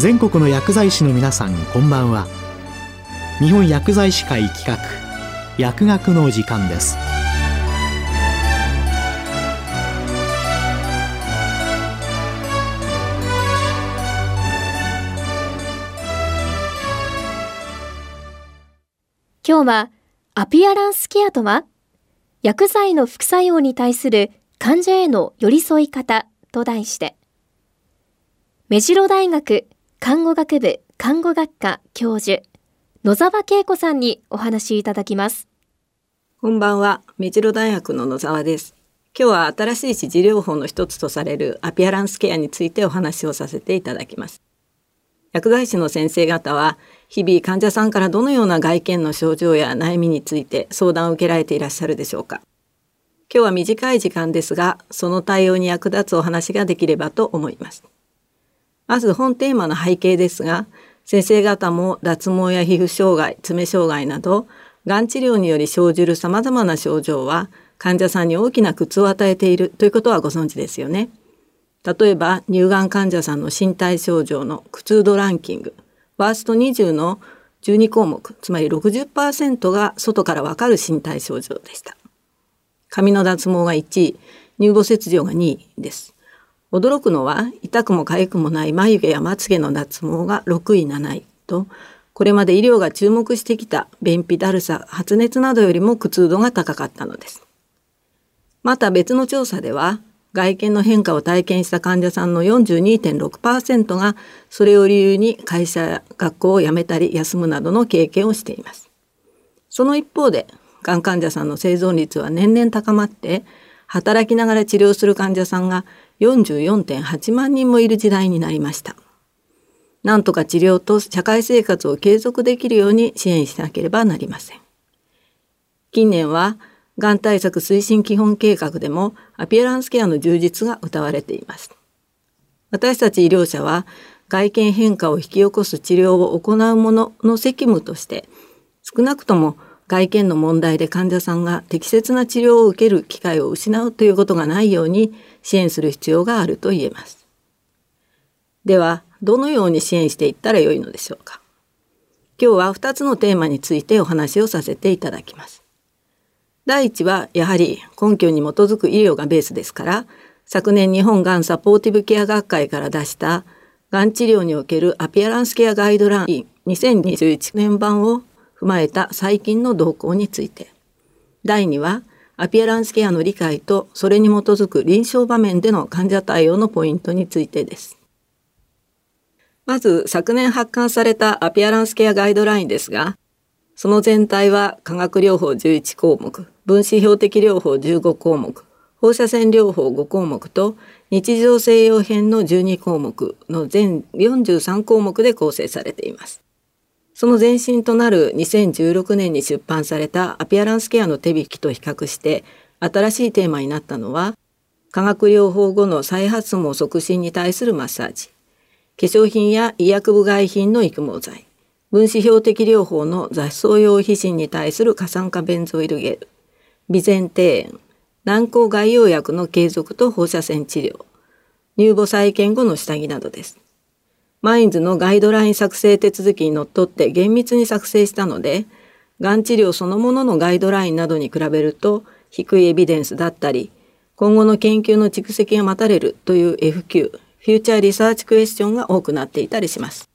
[0.00, 2.26] 全国の薬剤師の皆さんこんばんは。
[3.38, 4.78] 日本薬剤師会企画
[5.58, 6.96] 薬学の時間です。
[19.46, 19.90] 今日は
[20.34, 21.66] アピアランスケアとは
[22.42, 27.16] 薬剤の副作用に対する患者への寄り添い方と題して
[28.70, 29.66] 目白大学
[30.02, 32.42] 看護学部看護学科教授
[33.04, 35.46] 野沢恵子さんにお話しいただきます。
[36.40, 37.02] こんばんは。
[37.18, 38.74] 目白大学の野沢です。
[39.16, 44.40] 今日は新しい支持療法の一つとされるアピアランスケアについてお話をさせていただきます。
[45.32, 46.78] 薬剤師の先生方は
[47.10, 52.40] 日々患者さんからどのような外見の症状や悩みについて相談を受けられていらっしゃるでしょうか。
[53.32, 57.84] 今日は短い時間ですがその対応に役立つお話ができればと思います。
[58.90, 60.66] まず本テーマの背景ですが
[61.04, 64.48] 先生方も脱毛や皮膚障害爪障害など
[64.84, 71.08] がん治療により生じるさまざまな症状は患者さんに大きな苦痛を与えているということはご存知ですよね
[71.84, 75.72] 例えば乳がん患者さんの身体症状の苦痛度ランキング
[76.20, 77.20] ワースト20の
[77.62, 81.96] 12項目、つまり60%が外からわかる身体症状でした。
[82.90, 84.16] 髪の脱毛が1位、
[84.58, 86.14] 乳房切除が2位です。
[86.72, 91.66] 驚くのは、痛くも痒くもない眉毛やまつげの脱毛が6位、7位と、
[92.12, 97.42] これまで医療が注目してきた便秘、だるさ、発熱などよりも苦痛度が高かったのです。
[98.62, 100.00] また別の調査では、
[100.32, 104.14] 外見の変化を体験した患者さんの42.6%が
[104.48, 108.90] それを理由に会社や学校を辞めたり休むなどの経験をしています。
[109.68, 110.46] その一方で、
[110.82, 113.44] がん患者さんの生存率は年々高まって、
[113.88, 115.84] 働きながら治療する患者さんが
[116.20, 118.96] 44.8万人もいる時代になりました。
[120.02, 124.58] なんとか治療と社会生活を継続できるように支援しなければなりません。
[125.92, 126.56] 近年は
[126.98, 131.70] がん対策推進基本計画でもアピアランスケアの充実が謳われています。
[132.70, 133.86] 私たち医療者は
[134.28, 138.28] 外見変化を引き起こす治療を行う者の責務として
[138.82, 139.56] 少なくとも
[139.90, 145.12] 外見の問題で患者さんが適切な治療を受ける機会を失うということがないように
[145.42, 147.26] 支援する必要があると言えます。
[148.64, 151.40] では、どのように支援していったらよいのでしょうか？
[152.40, 155.64] 今日は2つのテーマについてお話をさせていただきます。
[156.66, 160.06] 第一はやはり根拠に基づく医療がベースですから
[160.46, 163.44] 昨年日本がんサポーティブケア学会から出した
[163.90, 168.22] がん治療におけるアピアランスケアガイドライン2021年版を
[168.60, 170.72] 踏まえた最近の動向について
[171.44, 172.02] 第2は
[172.36, 177.98] アピアランスケアの理解とそれに基づく臨床場面での患者対応のポイントについてです。
[179.66, 183.16] まず昨年発刊されたアピアランスケアガイドラインですが
[183.76, 188.64] その全体は化学療法11項目、分子標的療法15項目、
[188.96, 190.76] 放射線療法5項目と
[191.10, 196.42] 日常西洋編の12項目の全43項目で構成されています。
[197.20, 202.44] その前身となる2016年に出版されたアピアランスケアの手引きと比較して
[202.78, 204.38] 新しいテーマになったのは
[204.90, 208.32] 化学療法後の再発毛促進に対するマッサージ、化
[209.04, 211.44] 粧品や医薬部外品の育毛剤、
[211.90, 216.28] 分子標的療法の雑草用皮疹に対する過酸化ベンゾイルゲル、
[216.88, 217.80] 微前庭炎、
[218.24, 221.04] 軟膏外用薬の継続と放射線治療、
[221.76, 223.58] 乳母再建後の下着などです。
[224.42, 228.64] マインズのガイドライン作成手続きにのっとって厳密に作成したので、
[229.20, 233.70] がん治療そのもののガイドラインなどに比べると低いエビデンスだったり、
[234.16, 240.08] 今後の研究の蓄積が待たれるという FQ、フューチャーリサーチクエスチョンが多くなっていたりします。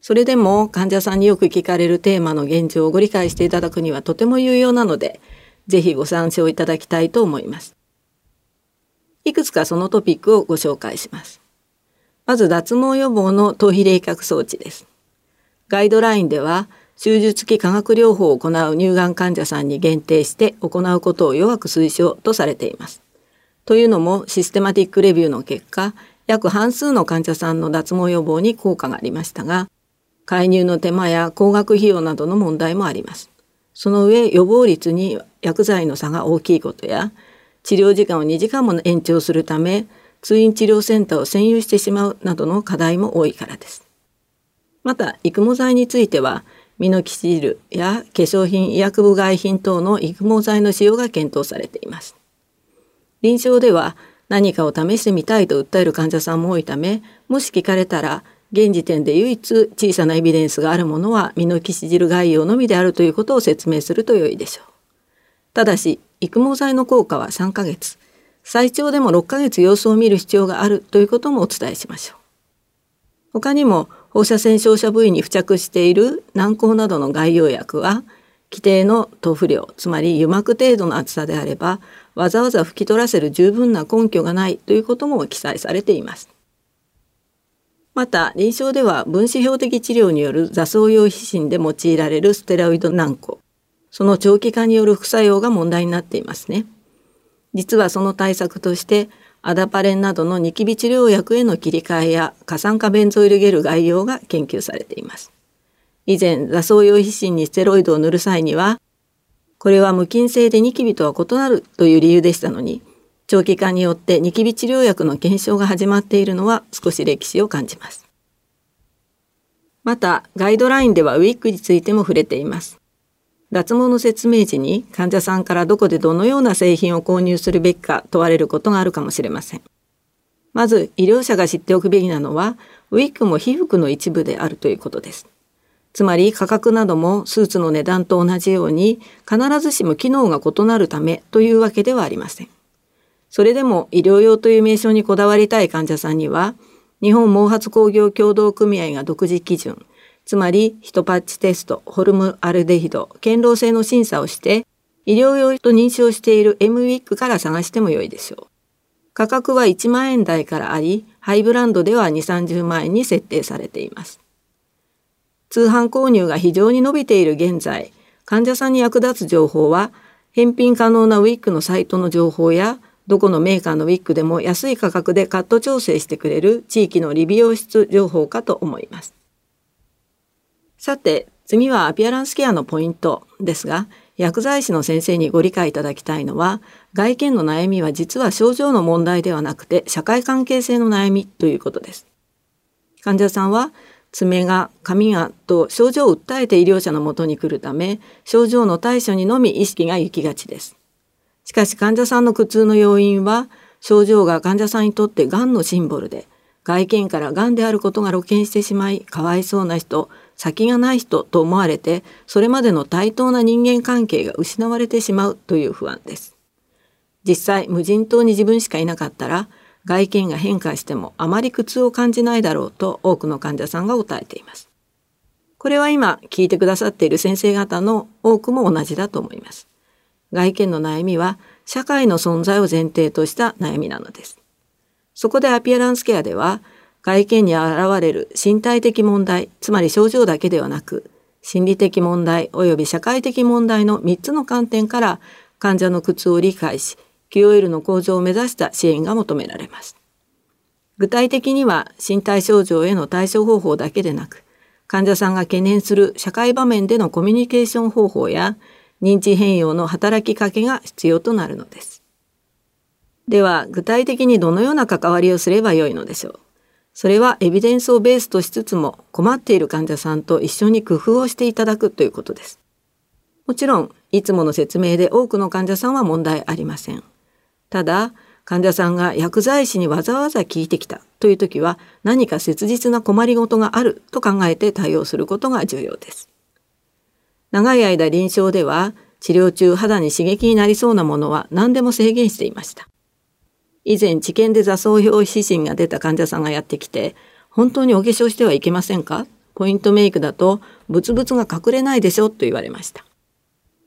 [0.00, 5.20] それでも患者さんによく聞かれるテーマの現状をご理解していただくにはとても有用なので、
[5.68, 7.76] ぜひご参照いただきたいと思います。
[9.24, 11.45] いくつかそのトピックをご紹介します。
[12.26, 14.86] まず脱毛予防の頭皮冷却装置です。
[15.68, 16.68] ガイドラインでは、
[17.00, 23.02] 手術期化学療法を行う乳がん患者さんに限定して行うことを弱く推奨とされています。
[23.64, 25.94] というのもシステマティックレビューの結果、
[26.26, 29.68] 約半数の患者さんの脱毛予防に効果がありましたが、
[30.24, 33.30] 介入の手間や高額費用などの問題もあります。
[33.72, 37.12] その上予防率に薬剤の差が大きいことや
[37.62, 39.86] 治療時間を2時間も延長するため
[40.26, 43.86] 通院治療センターを占有してしまうなどの課題も多いからです。
[44.82, 46.42] また育毛剤については
[46.80, 52.16] ミノキシルや化粧品医薬部外品等の育毛剤の使用が検討されています。
[53.22, 53.96] 臨床では
[54.28, 64.66] 何かを試してみたいと訴える患者さんも多いためもし聞かれたら現時点で唯一小さなエビデンスがあるものはミノキシジル概要のみであるということを説明すると良いでしょう。
[65.54, 67.96] ただし育毛剤の効果は3ヶ月
[68.48, 72.18] 最長でも6ヶ月様子を見る必要があるということもお伝えしましょう。
[73.32, 78.04] 他にも放射線照射部位に付着している軟膏などの外用薬は
[78.52, 81.80] 規定の豆腐量つまり油膜程度の厚さであれば
[82.14, 86.28] わざわざ拭き取らせる十分な根拠がないということも記載されています。
[87.94, 93.38] また臨床では分子標的治療による雑草用皮疹で用いられるステロイド軟膏
[93.90, 96.64] その長期化による副作用が問題になっていますね。
[97.54, 99.08] 実はその対策として
[99.42, 105.32] アダパレンなどのニキビ治療薬への切り替えや過酸化ベンゾイルゲル概要が研究されています。
[106.06, 108.80] 以前、雑草用皮疹にステロイドを塗る際には、
[109.58, 112.82] これは無菌性でニキビとは異なるという理由でしたのに、
[113.26, 118.06] 長期化によってニキビ治療薬の検証が始まっているのは少し歴史を感じます。
[119.82, 122.80] また、ガイドラインではウィッグについても触れています。
[123.52, 129.62] 脱毛の説明時に患者さんからどこでどのような製品を購入するべきか問われることがあるかもしれません。
[130.52, 132.56] まず、医療者が知っておくべきなのは、
[132.90, 135.26] ウィッグも被服の一部であるということです。
[135.92, 142.48] つまり価格などもスーツの値段と同じように必ずしも機能が異なるためというわけではありません。
[143.30, 146.54] それでも医療用という名称にこだわりたい患者さんには
[147.00, 149.86] 日本毛髪工業協同組合が独自基準
[150.26, 154.66] つまりヒトパッチテストホルムアルデヒド堅牢性の審査をして
[155.06, 158.46] 医療用と認証している m ウィックから探しても良いでしょう。
[159.14, 164.20] 価格は1万円台からありハイブランドでは2 3 0万円に設定されています。
[165.48, 167.92] 通販購入が非常に伸びている現在、
[168.24, 169.90] 患者さんに役立つ情報は、
[170.32, 179.15] 返品可能なウィッグのサイトの情報や、どこのメーカーのウィッグでも安い価格でカット調整してくれる地域の理美容室情報かと思います。
[180.78, 186.60] さて、次はアピアランスケアのポイントですが、薬剤師の先生にご理解いただきたいのは、
[186.94, 192.06] 外見の悩みは実は症状の問題ではなくて社会関係性の悩みということです。
[193.02, 193.72] 患者さんは
[194.10, 200.76] 爪が髪がと症状を訴えて医療者のもとに来るため症状の対処にのみ意識が行きがちです。
[201.44, 203.48] しかし患者さんの苦痛の要因は
[203.80, 206.26] 症状が患者さんにとってがんのシンボルで
[206.64, 216.36] 外見からがんであることが露見してしまいかわいそうな人先がない人と思われてそれまでの対等な人間関係が失われてしまうという不安です。
[217.26, 219.48] 実際無人島に自分しかいなかったら
[219.84, 224.68] 外見が変化してもあまり苦痛を感じないだろうと多くの患者さんが答えています。
[225.58, 229.68] これは今聞いてくださっている先生方の多くも同じだと思います。
[230.32, 234.38] 外見の悩みは社会の存在を前提とした悩みなのです。
[235.14, 236.60] そこでアピアランスケアでは
[237.06, 241.08] 外見に現れる身体的問題、つまり症状だけではなく、
[241.40, 245.20] 心理的問題及び社会的問題の3つの観点から
[245.60, 246.96] 患者の苦痛を理解し、
[247.30, 249.94] QOL の向上を目指した支援が求められます。
[250.98, 254.42] 具体的には身体症状への対処方法だけでなく、
[254.88, 258.56] 患者さんが懸念する社会場面でのコミュニケーション方法や
[259.00, 262.02] 認知変容の働きかけが必要となるのです。
[263.28, 266.45] では、具体的にどのような関わりをすればよいのでしょう？
[266.98, 272.58] それはエビデンスをベースとしつつも困っている患者さんと一緒に工夫をしていただくということです。
[273.46, 277.04] もちろん、いつもの説明で多くの患者さんは問題ありません。
[277.68, 278.14] ただ
[278.46, 286.30] 患者さんが薬剤師にわざわざ聞いてきたという時は何か切実な困りごとがあると考えて対応することが重要です。
[287.50, 292.88] 長い間臨床では治療中肌に刺激になりそうなものは何でも制限していました。
[293.86, 297.16] 以前治験で座草表指針が出た患者さんがやってきて
[297.48, 303.06] 本当にお化粧してはいけませんかポイントメイクだとブツブツが隠れないでしょと言われました。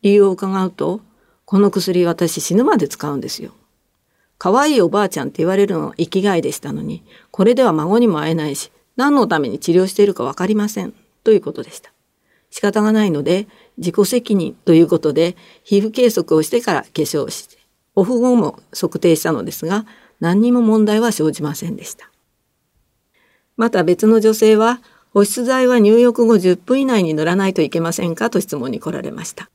[0.00, 1.02] 理由を伺うと
[1.44, 3.52] この薬私死ぬまで使うんですよ。
[4.38, 7.02] 可愛いおばあちゃんって言われるのは生きがいでしたのに、
[7.32, 10.94] これでは孫にも会えないし、何のために治療しているかわかりません。
[11.24, 11.92] ということでした。
[12.50, 17.57] 仕方がないので、自己責任ということで、皮膚計測をしてから化粧して、
[17.98, 19.84] オフ後も測定したのですが、
[20.20, 22.08] 何にも問題は生じませんでした。
[23.56, 24.80] また別の女性は、
[25.12, 29.50] 保湿剤は入浴後10分以内に塗らないといけませんかと質問に来られました。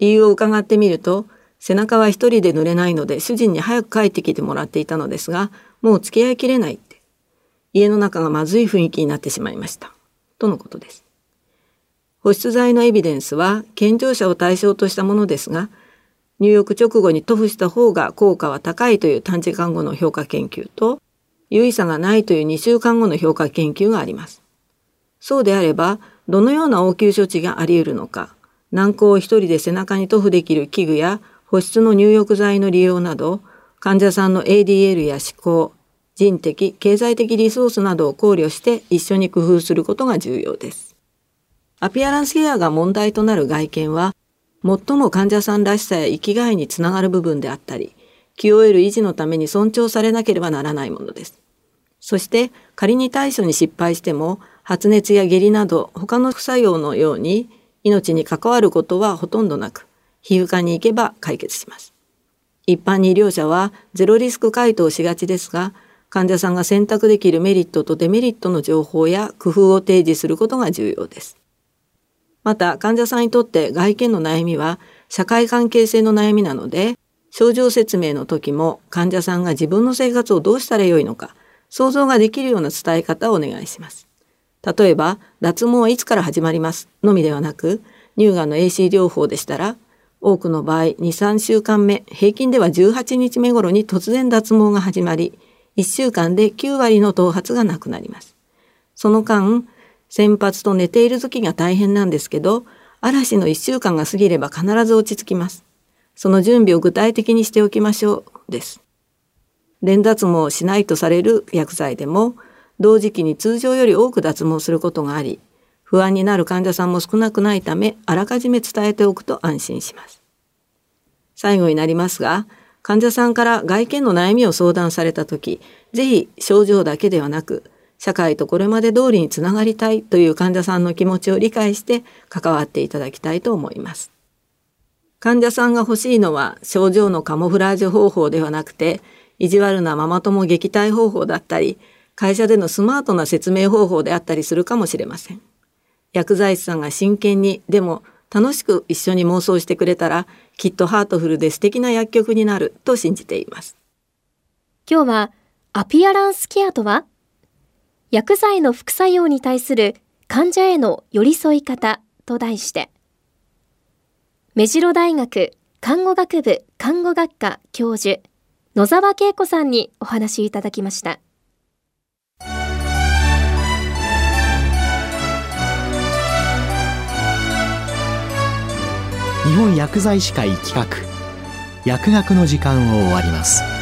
[0.00, 1.26] 理由を伺ってみると、
[1.60, 7.00] 背中は一人で濡れないので主人に早く帰ってきてもらっていたのですが、もう付き合いきれないって。
[7.72, 9.92] 家の中がまずい雰囲気になってしまいました。
[10.40, 11.04] とのことです。
[12.18, 15.68] 保湿剤のエビデンスは健常者を対象としたものですが、
[16.38, 21.00] 入浴直後に塗布した方が効果は高いという短時間後の評価研究と、
[21.48, 24.42] 有意差がないという2週間後の評価研究があります。
[25.20, 28.34] そうであれば、どのような応急処置があり得るのか、
[28.72, 33.40] 軟膏を一人で背中に塗布できる器具や保湿の入浴剤の利用など、
[33.78, 35.72] 患者さんの ADL や思考、
[36.16, 40.96] 人的、経済的リソースなどを考慮して一緒に工夫することが重要です。
[41.78, 44.14] アピアランスケアが問題となる外見は、
[44.66, 47.94] 最も患者さんらしさや生きがいにつながる部分であったり、
[48.36, 51.40] QOL 維持のために尊重されなければならないものです。
[52.00, 57.48] そして仮に対処に失敗しても発熱や下痢など他の副作用のように
[57.84, 59.86] 命に関わることはほとんどなく
[60.20, 61.94] 皮膚科に行けば解決します。
[62.66, 65.72] 一般に医療者はゼロリスク回答しがちですが
[66.08, 71.36] 患者さんが選択できるメリットとデメリットの情報や工夫を提示することが重要です。
[72.46, 76.96] また患者さんにとって外見の悩みは社会関係性の悩みなので
[77.32, 81.34] 症状説明の時も患者さんが自分の生活をどうしたらよいのか
[81.70, 84.06] 想像ができるような伝え方をお願いします。
[84.62, 86.88] 例えば脱毛はいつから始まります？
[87.02, 87.82] のみではなく
[88.16, 89.74] 乳がんの AC 療法でしたら
[90.20, 95.36] 多くの場合23週間目平均では18日目頃に突然脱毛が始まり
[95.76, 98.36] 1週間で9割の頭髪がなくなります。
[98.94, 99.66] その間
[100.08, 102.64] 先発と寝ている時が大変なんですけど
[103.00, 105.64] 嵐の1週間が過ぎれば必ず落ち着きます。
[106.14, 108.80] その準備を具体的にしておきましょうです。
[109.82, 112.34] 連脱毛しないとされる薬剤でも
[112.80, 115.38] 同時期に通常より多く脱毛することがあり
[115.82, 120.22] 不安になる患者さんも少なくないためあらかじめ伝えておくと安心します。
[121.34, 122.46] 最後になりますが
[122.82, 125.60] 患者さんから外見の悩みを相談された時
[125.92, 127.62] 是非症状だけではなく
[127.98, 134.10] 社会とこれまで通りにつながりたいという患者さんの気持ちを理解して関わっていただきたいと思います。
[135.18, 139.00] 患者さんが欲しいのは症状のカモフラージュ方法ではなくて
[139.38, 141.78] 意地悪なママ友撃退方法だったり
[142.14, 145.40] 会社でのスマートな説明方法であったりするかもしれません。
[146.12, 150.26] 薬剤師さんが真剣にでも楽しく一緒に妄想してくれたら
[150.56, 153.76] きっとハートフルで素敵な薬局になると信じています。
[154.90, 155.32] 今日は
[155.72, 157.04] アピアランスケアとは？
[158.10, 159.96] 薬剤の副作用に対する
[160.28, 162.90] 患者への寄り添い方と題して
[164.54, 168.20] 目白大学看護学部看護学科教授
[168.74, 171.18] 野沢恵子さんにお話いただきました。
[179.46, 180.86] 日本薬剤師会企画
[181.84, 183.75] 薬学の時間を終わります。